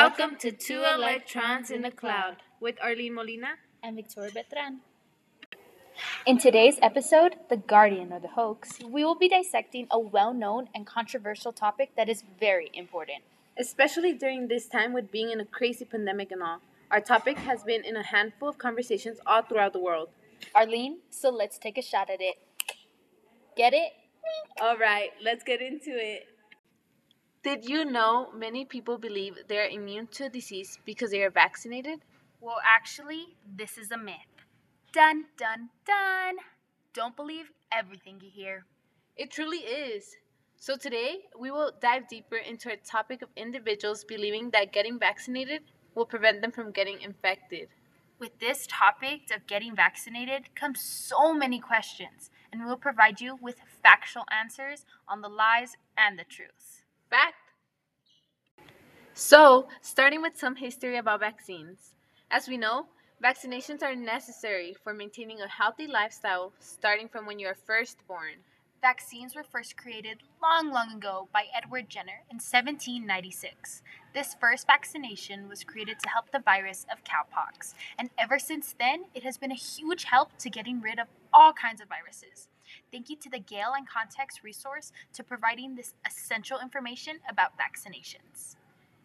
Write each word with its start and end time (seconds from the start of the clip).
Welcome 0.00 0.36
to 0.36 0.52
Two 0.52 0.84
Electrons 0.84 1.72
in 1.72 1.82
the 1.82 1.90
Cloud 1.90 2.36
with 2.60 2.76
Arlene 2.80 3.16
Molina 3.16 3.54
and 3.82 3.96
Victoria 3.96 4.30
Betran. 4.30 4.76
In 6.24 6.38
today's 6.38 6.78
episode, 6.80 7.34
The 7.50 7.56
Guardian 7.56 8.12
or 8.12 8.20
the 8.20 8.28
Hoax, 8.28 8.78
we 8.78 9.04
will 9.04 9.16
be 9.16 9.28
dissecting 9.28 9.88
a 9.90 9.98
well 9.98 10.32
known 10.32 10.68
and 10.72 10.86
controversial 10.86 11.52
topic 11.52 11.96
that 11.96 12.08
is 12.08 12.22
very 12.38 12.70
important. 12.74 13.24
Especially 13.58 14.12
during 14.12 14.46
this 14.46 14.68
time 14.68 14.92
with 14.92 15.10
being 15.10 15.32
in 15.32 15.40
a 15.40 15.44
crazy 15.44 15.84
pandemic 15.84 16.30
and 16.30 16.44
all. 16.44 16.60
Our 16.92 17.00
topic 17.00 17.36
has 17.38 17.64
been 17.64 17.84
in 17.84 17.96
a 17.96 18.04
handful 18.04 18.48
of 18.48 18.56
conversations 18.56 19.18
all 19.26 19.42
throughout 19.42 19.72
the 19.72 19.80
world. 19.80 20.10
Arlene, 20.54 20.98
so 21.10 21.28
let's 21.28 21.58
take 21.58 21.76
a 21.76 21.82
shot 21.82 22.08
at 22.08 22.20
it. 22.20 22.36
Get 23.56 23.74
it? 23.74 23.90
All 24.62 24.78
right, 24.78 25.10
let's 25.20 25.42
get 25.42 25.60
into 25.60 25.90
it. 25.90 26.28
Did 27.48 27.66
you 27.66 27.86
know 27.86 28.28
many 28.34 28.66
people 28.66 28.98
believe 28.98 29.38
they 29.48 29.56
are 29.56 29.68
immune 29.68 30.08
to 30.08 30.26
a 30.26 30.28
disease 30.28 30.78
because 30.84 31.12
they 31.12 31.22
are 31.22 31.30
vaccinated? 31.30 32.00
Well, 32.42 32.58
actually, 32.62 33.38
this 33.56 33.78
is 33.78 33.90
a 33.90 33.96
myth. 33.96 34.44
Dun, 34.92 35.24
dun, 35.38 35.70
dun. 35.86 36.34
Don't 36.92 37.16
believe 37.16 37.50
everything 37.72 38.20
you 38.22 38.28
hear. 38.30 38.66
It 39.16 39.30
truly 39.30 39.60
is. 39.60 40.14
So, 40.58 40.76
today 40.76 41.20
we 41.40 41.50
will 41.50 41.72
dive 41.80 42.06
deeper 42.06 42.36
into 42.36 42.70
a 42.70 42.76
topic 42.76 43.22
of 43.22 43.30
individuals 43.34 44.04
believing 44.04 44.50
that 44.50 44.74
getting 44.74 44.98
vaccinated 44.98 45.62
will 45.94 46.04
prevent 46.04 46.42
them 46.42 46.52
from 46.52 46.70
getting 46.70 47.00
infected. 47.00 47.68
With 48.18 48.38
this 48.40 48.66
topic 48.66 49.30
of 49.34 49.46
getting 49.46 49.74
vaccinated 49.74 50.54
comes 50.54 50.82
so 50.82 51.32
many 51.32 51.60
questions, 51.60 52.28
and 52.52 52.66
we'll 52.66 52.76
provide 52.76 53.22
you 53.22 53.38
with 53.40 53.56
factual 53.82 54.24
answers 54.30 54.84
on 55.08 55.22
the 55.22 55.30
lies 55.30 55.78
and 55.96 56.18
the 56.18 56.24
truths. 56.24 56.82
Fact. 57.10 57.34
So, 59.14 59.66
starting 59.80 60.20
with 60.22 60.36
some 60.36 60.56
history 60.56 60.96
about 60.96 61.20
vaccines. 61.20 61.94
As 62.30 62.46
we 62.46 62.58
know, 62.58 62.86
vaccinations 63.22 63.82
are 63.82 63.96
necessary 63.96 64.76
for 64.84 64.92
maintaining 64.92 65.40
a 65.40 65.48
healthy 65.48 65.86
lifestyle 65.86 66.52
starting 66.60 67.08
from 67.08 67.24
when 67.24 67.38
you 67.38 67.46
are 67.46 67.56
first 67.66 67.96
born. 68.06 68.44
Vaccines 68.80 69.34
were 69.34 69.42
first 69.42 69.76
created 69.76 70.18
long, 70.40 70.70
long 70.70 70.92
ago 70.92 71.28
by 71.32 71.46
Edward 71.56 71.88
Jenner 71.88 72.22
in 72.30 72.36
1796. 72.36 73.82
This 74.14 74.36
first 74.38 74.66
vaccination 74.66 75.48
was 75.48 75.64
created 75.64 75.98
to 76.00 76.08
help 76.10 76.30
the 76.30 76.38
virus 76.38 76.86
of 76.92 77.02
cowpox, 77.02 77.74
and 77.98 78.10
ever 78.16 78.38
since 78.38 78.74
then, 78.78 79.06
it 79.14 79.24
has 79.24 79.36
been 79.36 79.50
a 79.50 79.56
huge 79.56 80.04
help 80.04 80.36
to 80.38 80.50
getting 80.50 80.80
rid 80.80 81.00
of 81.00 81.08
all 81.32 81.52
kinds 81.52 81.80
of 81.80 81.88
viruses. 81.88 82.48
Thank 82.92 83.10
you 83.10 83.16
to 83.16 83.30
the 83.30 83.38
Gale 83.38 83.72
In 83.78 83.84
Context 83.86 84.42
resource 84.42 84.92
to 85.14 85.22
providing 85.22 85.74
this 85.74 85.94
essential 86.06 86.60
information 86.60 87.18
about 87.28 87.52
vaccinations. 87.58 88.56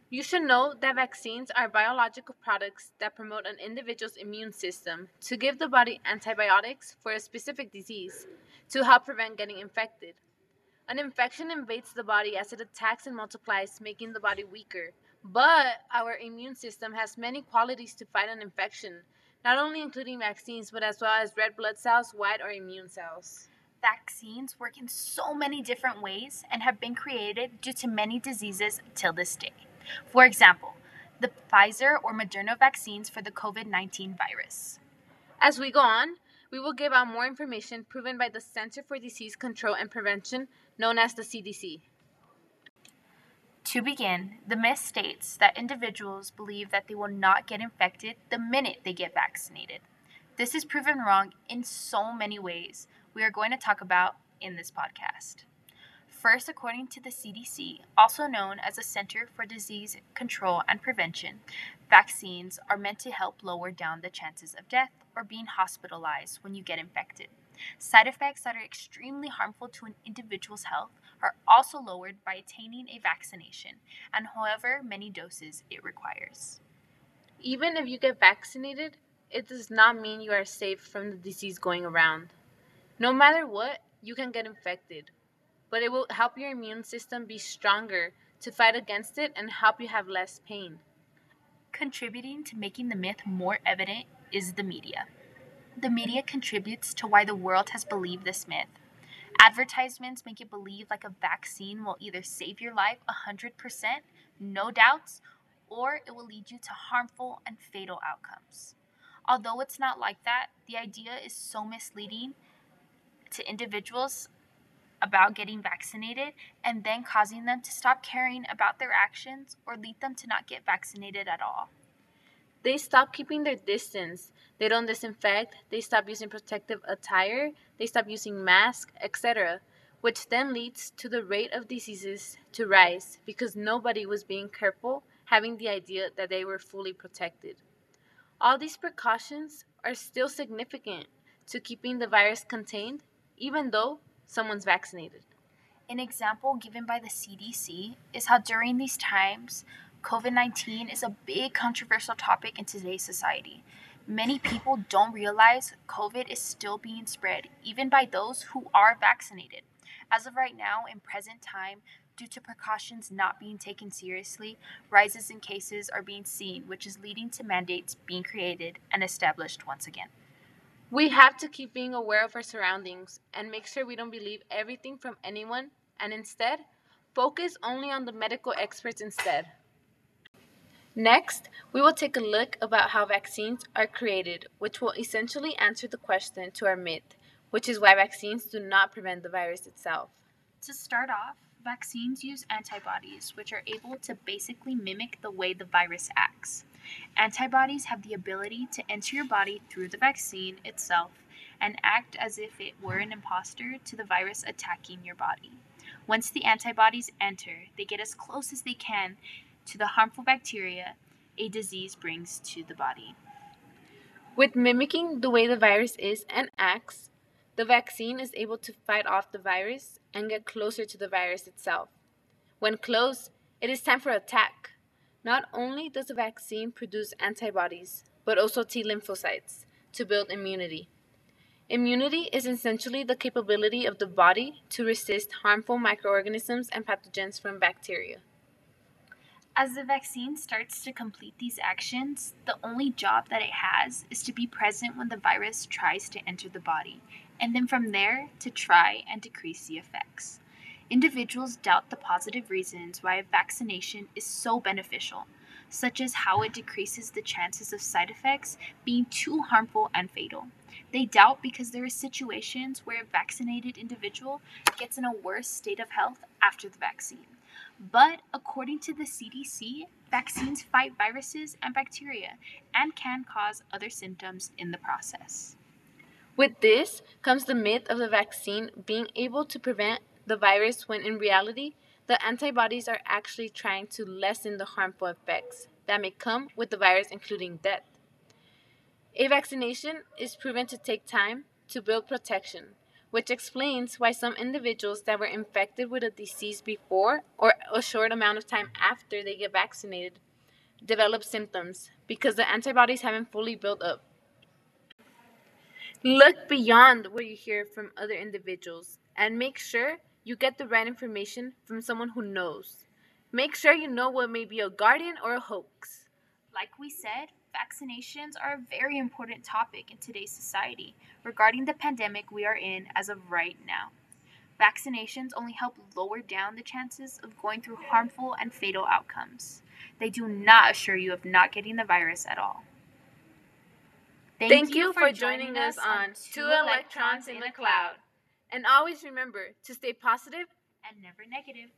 You 0.10 0.22
should 0.22 0.44
know 0.44 0.76
that 0.80 0.96
vaccines 0.96 1.50
are 1.56 1.68
biological 1.68 2.36
products 2.40 2.92
that 3.00 3.16
promote 3.16 3.48
an 3.48 3.58
individual's 3.58 4.16
immune 4.16 4.52
system 4.52 5.10
to 5.22 5.36
give 5.36 5.58
the 5.58 5.68
body 5.68 6.02
antibiotics 6.06 6.96
for 7.02 7.14
a 7.14 7.20
specific 7.20 7.72
disease 7.72 8.28
to 8.70 8.86
help 8.86 9.06
prevent 9.06 9.38
getting 9.38 9.58
infected. 9.58 10.14
An 10.88 11.00
infection 11.00 11.50
invades 11.50 11.94
the 11.94 12.04
body 12.04 12.38
as 12.38 12.54
it 12.54 12.62
attacks 12.62 13.08
and 13.08 13.16
multiplies, 13.16 13.82
making 13.82 14.14
the 14.14 14.20
body 14.20 14.44
weaker. 14.44 14.92
But 15.24 15.78
our 15.94 16.18
immune 16.18 16.56
system 16.56 16.94
has 16.94 17.18
many 17.18 17.42
qualities 17.42 17.96
to 17.96 18.06
fight 18.06 18.30
an 18.30 18.42
infection, 18.42 19.02
not 19.44 19.58
only 19.58 19.82
including 19.82 20.20
vaccines, 20.20 20.70
but 20.70 20.84
as 20.84 21.00
well 21.02 21.14
as 21.14 21.34
red 21.38 21.56
blood 21.56 21.80
cells, 21.80 22.12
white 22.12 22.42
or 22.42 22.52
immune 22.52 22.90
cells. 22.90 23.48
Vaccines 23.84 24.58
work 24.58 24.78
in 24.78 24.88
so 24.88 25.34
many 25.34 25.62
different 25.62 26.02
ways 26.02 26.46
and 26.50 26.64
have 26.64 26.80
been 26.80 26.96
created 26.96 27.60
due 27.60 27.74
to 27.74 27.86
many 27.86 28.18
diseases 28.18 28.80
till 28.96 29.12
this 29.12 29.36
day. 29.36 29.52
For 30.08 30.24
example, 30.24 30.76
the 31.20 31.32
Pfizer 31.52 31.98
or 32.02 32.14
Moderna 32.14 32.58
vaccines 32.58 33.10
for 33.10 33.22
the 33.22 33.30
COVID 33.30 33.68
19 33.68 34.16
virus. 34.18 34.80
As 35.42 35.60
we 35.60 35.70
go 35.70 35.82
on, 35.82 36.16
we 36.50 36.62
will 36.62 36.72
give 36.72 36.94
out 36.94 37.08
more 37.08 37.28
information 37.28 37.86
proven 37.90 38.18
by 38.18 38.30
the 38.30 38.40
Center 38.40 38.84
for 38.88 38.98
Disease 38.98 39.36
Control 39.36 39.76
and 39.76 39.92
Prevention, 39.92 40.48
known 40.78 40.98
as 40.98 41.14
the 41.14 41.24
CDC. 41.24 41.82
To 43.66 43.82
begin, 43.82 44.36
the 44.48 44.56
myth 44.56 44.80
states 44.80 45.36
that 45.38 45.58
individuals 45.58 46.32
believe 46.32 46.72
that 46.72 46.88
they 46.88 46.96
will 46.96 47.10
not 47.10 47.48
get 47.48 47.60
infected 47.60 48.16
the 48.30 48.40
minute 48.40 48.78
they 48.86 48.94
get 48.94 49.14
vaccinated. 49.14 49.82
This 50.38 50.56
is 50.56 50.64
proven 50.64 51.00
wrong 51.00 51.34
in 51.50 51.64
so 51.64 52.14
many 52.14 52.40
ways 52.40 52.88
we 53.14 53.24
are 53.24 53.32
going 53.32 53.52
to 53.52 53.58
talk 53.58 53.82
about 53.82 54.16
in 54.42 54.56
this 54.56 54.72
podcast. 54.72 55.46
First, 56.08 56.48
according 56.48 56.88
to 56.88 57.02
the 57.02 57.10
CDC, 57.10 57.80
also 57.98 58.28
known 58.28 58.58
as 58.60 58.78
the 58.78 58.82
Center 58.82 59.28
for 59.36 59.46
Disease 59.46 59.98
Control 60.14 60.64
and 60.68 60.82
Prevention, 60.82 61.42
vaccines 61.90 62.60
are 62.70 62.78
meant 62.78 63.00
to 63.00 63.12
help 63.12 63.44
lower 63.44 63.72
down 63.72 64.02
the 64.02 64.10
chances 64.10 64.56
of 64.58 64.70
death 64.70 64.92
or 65.16 65.24
being 65.24 65.46
hospitalized 65.46 66.40
when 66.42 66.56
you 66.56 66.64
get 66.64 66.80
infected. 66.80 67.28
Side 67.78 68.08
effects 68.08 68.42
that 68.42 68.56
are 68.56 68.64
extremely 68.64 69.28
harmful 69.28 69.68
to 69.68 69.86
an 69.86 69.96
individual's 70.06 70.64
health 70.64 70.92
are 71.22 71.36
also 71.48 71.80
lowered 71.80 72.16
by 72.26 72.36
attaining 72.36 72.88
a 72.90 73.00
vaccination 73.00 73.74
and 74.14 74.28
however 74.34 74.82
many 74.84 75.10
doses 75.10 75.64
it 75.70 75.84
requires. 75.84 76.62
Even 77.40 77.78
if 77.78 77.88
you 77.88 78.00
get 78.00 78.20
vaccinated, 78.20 78.98
it 79.30 79.48
does 79.48 79.70
not 79.70 80.00
mean 80.00 80.22
you 80.22 80.32
are 80.32 80.46
safe 80.46 80.80
from 80.80 81.12
the 81.12 81.18
disease 81.18 81.60
going 81.60 81.86
around. 81.86 82.30
No 83.04 83.12
matter 83.12 83.46
what, 83.46 83.80
you 84.02 84.16
can 84.16 84.32
get 84.32 84.46
infected, 84.46 85.12
but 85.70 85.84
it 85.84 85.92
will 85.92 86.06
help 86.10 86.38
your 86.38 86.52
immune 86.52 86.86
system 86.86 87.26
be 87.26 87.38
stronger 87.38 88.14
to 88.40 88.50
fight 88.50 88.78
against 88.78 89.18
it 89.18 89.34
and 89.36 89.52
help 89.52 89.82
you 89.82 89.90
have 89.90 90.08
less 90.08 90.40
pain. 90.48 90.80
Contributing 91.74 92.46
to 92.46 92.56
making 92.56 92.88
the 92.88 92.96
myth 92.96 93.26
more 93.26 93.60
evident 93.66 94.06
is 94.32 94.54
the 94.54 94.64
media. 94.64 95.08
The 95.76 95.90
media 95.90 96.24
contributes 96.24 96.94
to 96.94 97.06
why 97.06 97.26
the 97.26 97.36
world 97.36 97.72
has 97.72 97.84
believed 97.84 98.24
this 98.24 98.48
myth. 98.48 98.72
Advertisements 99.38 100.26
make 100.26 100.40
you 100.40 100.46
believe 100.46 100.88
like 100.90 101.04
a 101.04 101.14
vaccine 101.20 101.84
will 101.84 101.98
either 102.00 102.24
save 102.24 102.62
your 102.62 102.74
life 102.74 103.00
100%, 103.28 103.52
no 104.40 104.72
doubts, 104.72 105.22
or 105.68 106.00
it 106.08 106.16
will 106.16 106.26
lead 106.26 106.52
you 106.52 106.58
to 106.58 106.72
harmful 106.72 107.42
and 107.46 107.58
fatal 107.60 108.00
outcomes. 108.10 108.76
Although 109.28 109.60
it's 109.60 109.78
not 109.78 110.00
like 110.00 110.24
that, 110.24 110.48
the 110.70 110.78
idea 110.78 111.18
is 111.22 111.34
so 111.34 111.66
misleading 111.66 112.36
to 113.34 113.50
individuals 113.50 114.30
about 115.02 115.36
getting 115.36 115.62
vaccinated 115.62 116.34
and 116.64 116.84
then 116.84 117.04
causing 117.04 117.46
them 117.46 117.62
to 117.62 117.72
stop 117.72 118.02
caring 118.02 118.46
about 118.50 118.80
their 118.80 118.92
actions 118.92 119.58
or 119.68 119.76
lead 119.76 120.00
them 120.00 120.16
to 120.16 120.28
not 120.28 120.48
get 120.48 120.66
vaccinated 120.66 121.28
at 121.28 121.42
all. 121.42 121.70
They 122.64 122.78
stop 122.78 123.12
keeping 123.12 123.44
their 123.44 123.58
distance. 123.58 124.32
They 124.58 124.70
don't 124.70 124.86
disinfect, 124.86 125.56
they 125.70 125.82
stop 125.82 126.08
using 126.08 126.30
protective 126.30 126.80
attire, 126.88 127.50
they 127.78 127.86
stop 127.86 128.08
using 128.08 128.44
masks, 128.44 128.94
etc., 129.02 129.60
which 130.00 130.30
then 130.30 130.54
leads 130.54 130.92
to 130.92 131.10
the 131.10 131.24
rate 131.24 131.52
of 131.54 131.68
diseases 131.68 132.38
to 132.54 132.68
rise 132.68 133.20
because 133.26 133.56
nobody 133.56 134.06
was 134.06 134.24
being 134.24 134.48
careful, 134.48 135.04
having 135.26 135.58
the 135.58 135.68
idea 135.68 136.10
that 136.16 136.30
they 136.30 136.46
were 136.46 136.60
fully 136.60 136.94
protected. 136.94 137.58
All 138.40 138.58
these 138.58 138.78
precautions 138.78 139.66
are 139.84 139.94
still 139.94 140.30
significant 140.30 141.08
to 141.48 141.60
keeping 141.60 142.00
the 142.00 142.08
virus 142.08 142.44
contained, 142.44 143.04
even 143.38 143.72
though 143.72 144.00
someone's 144.26 144.66
vaccinated. 144.66 145.22
An 145.90 146.00
example 146.00 146.56
given 146.56 146.86
by 146.86 147.00
the 147.00 147.10
CDC 147.10 147.96
is 148.14 148.26
how 148.28 148.38
during 148.38 148.78
these 148.78 148.98
times, 148.98 149.66
COVID 150.02 150.34
19 150.34 150.90
is 150.90 151.04
a 151.04 151.16
big 151.26 151.54
controversial 151.54 152.16
topic 152.16 152.58
in 152.58 152.66
today's 152.66 153.04
society. 153.04 153.64
Many 154.08 154.38
people 154.38 154.80
don't 154.90 155.14
realize 155.14 155.74
COVID 155.88 156.30
is 156.30 156.40
still 156.40 156.78
being 156.78 157.06
spread, 157.06 157.48
even 157.64 157.88
by 157.88 158.06
those 158.06 158.42
who 158.42 158.68
are 158.74 158.98
vaccinated. 159.00 159.62
As 160.12 160.26
of 160.26 160.36
right 160.36 160.56
now, 160.58 160.84
in 160.92 161.00
present 161.00 161.42
time, 161.42 161.80
due 162.18 162.28
to 162.28 162.42
precautions 162.42 163.12
not 163.12 163.40
being 163.40 163.58
taken 163.58 163.92
seriously, 163.92 164.58
rises 164.90 165.30
in 165.30 165.40
cases 165.40 165.90
are 165.90 166.02
being 166.02 166.26
seen, 166.26 166.64
which 166.68 166.86
is 166.86 167.00
leading 167.00 167.30
to 167.30 167.44
mandates 167.44 167.96
being 168.06 168.24
created 168.24 168.78
and 168.92 169.04
established 169.04 169.66
once 169.66 169.88
again. 169.88 170.10
We 170.94 171.10
have 171.10 171.38
to 171.38 171.48
keep 171.48 171.74
being 171.74 171.96
aware 171.96 172.24
of 172.24 172.36
our 172.36 172.44
surroundings 172.44 173.20
and 173.34 173.50
make 173.50 173.66
sure 173.66 173.84
we 173.84 173.96
don't 173.96 174.12
believe 174.12 174.44
everything 174.52 175.00
from 175.00 175.18
anyone 175.24 175.72
and 176.00 176.14
instead 176.14 176.60
focus 177.16 177.58
only 177.64 177.90
on 177.90 178.06
the 178.06 178.12
medical 178.12 178.54
experts 178.60 179.02
instead. 179.02 179.48
Next, 180.96 181.50
we 181.72 181.82
will 181.82 181.94
take 181.94 182.16
a 182.16 182.20
look 182.20 182.60
about 182.62 182.92
how 182.92 183.08
vaccines 183.08 183.64
are 183.76 183.88
created, 183.88 184.46
which 184.60 184.82
will 184.82 184.92
essentially 184.92 185.58
answer 185.58 185.88
the 185.88 185.98
question 185.98 186.52
to 186.52 186.68
our 186.68 186.78
myth, 186.78 187.16
which 187.50 187.68
is 187.68 187.80
why 187.80 187.96
vaccines 187.96 188.46
do 188.46 188.60
not 188.60 188.92
prevent 188.92 189.24
the 189.24 189.30
virus 189.30 189.66
itself. 189.66 190.12
To 190.62 190.76
start 190.76 191.10
off, 191.10 191.38
vaccines 191.64 192.24
use 192.24 192.46
antibodies, 192.52 193.36
which 193.36 193.52
are 193.52 193.64
able 193.66 193.96
to 194.04 194.14
basically 194.26 194.76
mimic 194.76 195.18
the 195.24 195.32
way 195.32 195.54
the 195.54 195.66
virus 195.66 196.10
acts. 196.16 196.66
Antibodies 197.18 197.86
have 197.86 198.02
the 198.02 198.14
ability 198.14 198.68
to 198.74 198.84
enter 198.90 199.16
your 199.16 199.26
body 199.26 199.62
through 199.70 199.90
the 199.90 199.98
vaccine 199.98 200.58
itself 200.66 201.12
and 201.62 201.80
act 201.84 202.16
as 202.20 202.38
if 202.38 202.60
it 202.60 202.74
were 202.82 202.98
an 202.98 203.12
imposter 203.12 203.76
to 203.86 203.96
the 203.96 204.04
virus 204.04 204.44
attacking 204.46 205.00
your 205.04 205.16
body. 205.16 205.52
Once 206.08 206.30
the 206.30 206.44
antibodies 206.44 207.10
enter, 207.22 207.66
they 207.78 207.86
get 207.86 208.00
as 208.00 208.14
close 208.14 208.52
as 208.52 208.64
they 208.64 208.74
can 208.74 209.18
to 209.66 209.78
the 209.78 209.88
harmful 209.88 210.24
bacteria 210.24 210.96
a 211.38 211.50
disease 211.50 211.96
brings 211.96 212.40
to 212.40 212.64
the 212.64 212.76
body. 212.76 213.16
With 214.36 214.56
mimicking 214.56 215.22
the 215.22 215.30
way 215.30 215.48
the 215.48 215.58
virus 215.58 215.96
is 215.98 216.26
and 216.30 216.50
acts, 216.58 217.10
the 217.56 217.66
vaccine 217.66 218.20
is 218.20 218.32
able 218.34 218.58
to 218.58 218.74
fight 218.74 219.06
off 219.06 219.32
the 219.32 219.38
virus 219.38 220.00
and 220.14 220.30
get 220.30 220.46
closer 220.46 220.86
to 220.86 220.98
the 220.98 221.08
virus 221.08 221.48
itself. 221.48 221.90
When 222.60 222.78
close, 222.78 223.30
it 223.62 223.70
is 223.70 223.82
time 223.82 224.00
for 224.00 224.12
attack. 224.12 224.72
Not 225.26 225.46
only 225.54 225.90
does 225.90 226.08
the 226.08 226.14
vaccine 226.14 226.72
produce 226.72 227.14
antibodies, 227.18 228.04
but 228.26 228.38
also 228.38 228.64
T 228.64 228.84
lymphocytes 228.84 229.66
to 229.94 230.06
build 230.06 230.30
immunity. 230.30 230.90
Immunity 231.70 232.30
is 232.34 232.46
essentially 232.46 233.06
the 233.06 233.16
capability 233.16 233.86
of 233.86 234.00
the 234.00 234.08
body 234.08 234.64
to 234.70 234.84
resist 234.84 235.32
harmful 235.44 235.78
microorganisms 235.78 236.68
and 236.74 236.86
pathogens 236.86 237.42
from 237.42 237.58
bacteria. 237.58 238.18
As 239.56 239.76
the 239.76 239.84
vaccine 239.84 240.36
starts 240.36 240.84
to 240.84 240.92
complete 240.92 241.36
these 241.40 241.60
actions, 241.64 242.34
the 242.46 242.58
only 242.62 242.90
job 242.90 243.30
that 243.30 243.42
it 243.42 243.52
has 243.52 244.04
is 244.10 244.24
to 244.24 244.34
be 244.34 244.46
present 244.46 244.98
when 244.98 245.08
the 245.08 245.18
virus 245.18 245.66
tries 245.66 246.10
to 246.10 246.20
enter 246.28 246.50
the 246.50 246.60
body, 246.60 247.02
and 247.40 247.56
then 247.56 247.68
from 247.68 247.92
there 247.92 248.30
to 248.40 248.50
try 248.50 249.04
and 249.10 249.22
decrease 249.22 249.68
the 249.68 249.78
effects. 249.78 250.40
Individuals 250.94 251.56
doubt 251.56 251.90
the 251.90 251.96
positive 251.96 252.52
reasons 252.52 253.02
why 253.02 253.16
a 253.16 253.24
vaccination 253.24 254.08
is 254.16 254.24
so 254.24 254.60
beneficial, 254.60 255.26
such 255.68 256.00
as 256.00 256.14
how 256.14 256.44
it 256.44 256.54
decreases 256.54 257.10
the 257.10 257.22
chances 257.24 257.74
of 257.74 257.82
side 257.82 258.12
effects 258.12 258.60
being 258.86 259.08
too 259.10 259.42
harmful 259.42 259.90
and 259.96 260.12
fatal. 260.12 260.46
They 260.92 261.06
doubt 261.06 261.42
because 261.42 261.72
there 261.72 261.84
are 261.84 261.90
situations 261.90 262.84
where 262.86 263.02
a 263.02 263.06
vaccinated 263.06 263.80
individual 263.80 264.40
gets 264.78 265.00
in 265.00 265.04
a 265.04 265.12
worse 265.12 265.48
state 265.48 265.80
of 265.80 265.90
health 265.90 266.20
after 266.44 266.70
the 266.70 266.78
vaccine. 266.78 267.26
But 267.92 268.22
according 268.32 268.78
to 268.82 268.94
the 268.94 269.06
CDC, 269.06 269.88
vaccines 270.12 270.62
fight 270.62 270.94
viruses 270.96 271.58
and 271.64 271.74
bacteria 271.74 272.34
and 272.76 272.96
can 272.96 273.24
cause 273.24 273.64
other 273.74 273.90
symptoms 273.90 274.52
in 274.60 274.70
the 274.70 274.78
process. 274.78 275.56
With 276.38 276.60
this 276.62 277.02
comes 277.24 277.46
the 277.46 277.56
myth 277.56 277.90
of 277.90 277.98
the 277.98 278.10
vaccine 278.10 278.70
being 278.86 279.08
able 279.16 279.44
to 279.46 279.60
prevent 279.60 280.02
the 280.26 280.38
virus 280.38 280.88
when 280.88 281.02
in 281.02 281.18
reality, 281.18 281.74
the 282.08 282.24
antibodies 282.26 282.88
are 282.88 283.00
actually 283.06 283.50
trying 283.50 283.88
to 283.88 284.06
lessen 284.06 284.58
the 284.58 284.66
harmful 284.66 285.08
effects 285.08 285.68
that 285.88 286.02
may 286.02 286.12
come 286.12 286.48
with 286.56 286.70
the 286.70 286.78
virus, 286.78 287.08
including 287.12 287.58
death. 287.58 287.84
A 289.16 289.28
vaccination 289.28 290.04
is 290.18 290.36
proven 290.36 290.66
to 290.68 290.78
take 290.78 291.06
time 291.06 291.46
to 291.70 291.82
build 291.82 292.08
protection, 292.08 292.76
which 293.12 293.30
explains 293.30 294.00
why 294.00 294.12
some 294.12 294.34
individuals 294.34 295.04
that 295.04 295.20
were 295.20 295.26
infected 295.26 295.90
with 295.90 296.04
a 296.04 296.10
disease 296.10 296.62
before 296.62 297.24
or 297.38 297.54
a 297.74 297.82
short 297.82 298.12
amount 298.12 298.38
of 298.38 298.48
time 298.48 298.70
after 298.80 299.24
they 299.24 299.36
get 299.36 299.52
vaccinated 299.52 300.20
develop 300.86 301.24
symptoms 301.24 301.92
because 302.08 302.36
the 302.36 302.50
antibodies 302.50 303.02
haven't 303.02 303.32
fully 303.32 303.56
built 303.56 303.82
up. 303.82 304.04
Look 306.04 306.50
beyond 306.50 307.08
what 307.08 307.26
you 307.26 307.36
hear 307.36 307.66
from 307.66 307.92
other 307.96 308.14
individuals 308.14 309.00
and 309.16 309.38
make 309.40 309.58
sure 309.58 310.00
you 310.24 310.36
get 310.36 310.58
the 310.58 310.68
right 310.68 310.88
information 310.88 311.54
from 311.66 311.82
someone 311.82 312.10
who 312.10 312.22
knows. 312.22 312.86
Make 313.32 313.56
sure 313.56 313.74
you 313.74 313.88
know 313.88 314.10
what 314.10 314.30
may 314.30 314.46
be 314.46 314.60
a 314.60 314.70
guardian 314.70 315.16
or 315.24 315.34
a 315.34 315.40
hoax. 315.40 316.06
Like 316.54 316.80
we 316.80 316.90
said, 316.90 317.30
vaccinations 317.54 318.34
are 318.42 318.54
a 318.54 318.78
very 318.78 318.98
important 318.98 319.44
topic 319.44 319.92
in 319.92 319.98
today's 319.98 320.32
society 320.32 320.96
regarding 321.24 321.66
the 321.66 321.74
pandemic 321.74 322.32
we 322.32 322.46
are 322.46 322.56
in 322.56 322.88
as 322.96 323.10
of 323.10 323.32
right 323.32 323.58
now. 323.66 323.92
Vaccinations 324.60 325.32
only 325.36 325.54
help 325.54 325.76
lower 325.96 326.20
down 326.20 326.56
the 326.56 326.62
chances 326.62 327.20
of 327.24 327.38
going 327.42 327.62
through 327.62 327.78
harmful 327.90 328.36
and 328.40 328.54
fatal 328.54 328.86
outcomes. 328.86 329.62
They 330.00 330.10
do 330.10 330.28
not 330.28 330.72
assure 330.72 330.96
you 330.96 331.12
of 331.12 331.26
not 331.26 331.52
getting 331.52 331.76
the 331.76 331.84
virus 331.84 332.26
at 332.30 332.38
all. 332.38 332.64
Thank, 334.40 334.52
Thank 334.52 334.76
you, 334.76 334.94
for 334.94 335.12
joining 335.12 335.58
us 335.58 335.78
on 335.78 336.10
Two 336.32 336.46
Electrons 336.46 337.28
in 337.28 337.40
the 337.40 337.52
Cloud. 337.52 337.96
And 338.54 338.68
always 338.68 339.04
remember 339.04 339.48
to 339.66 339.74
stay 339.74 339.94
positive 339.94 340.46
and 340.88 341.02
never 341.02 341.26
negative. 341.28 341.72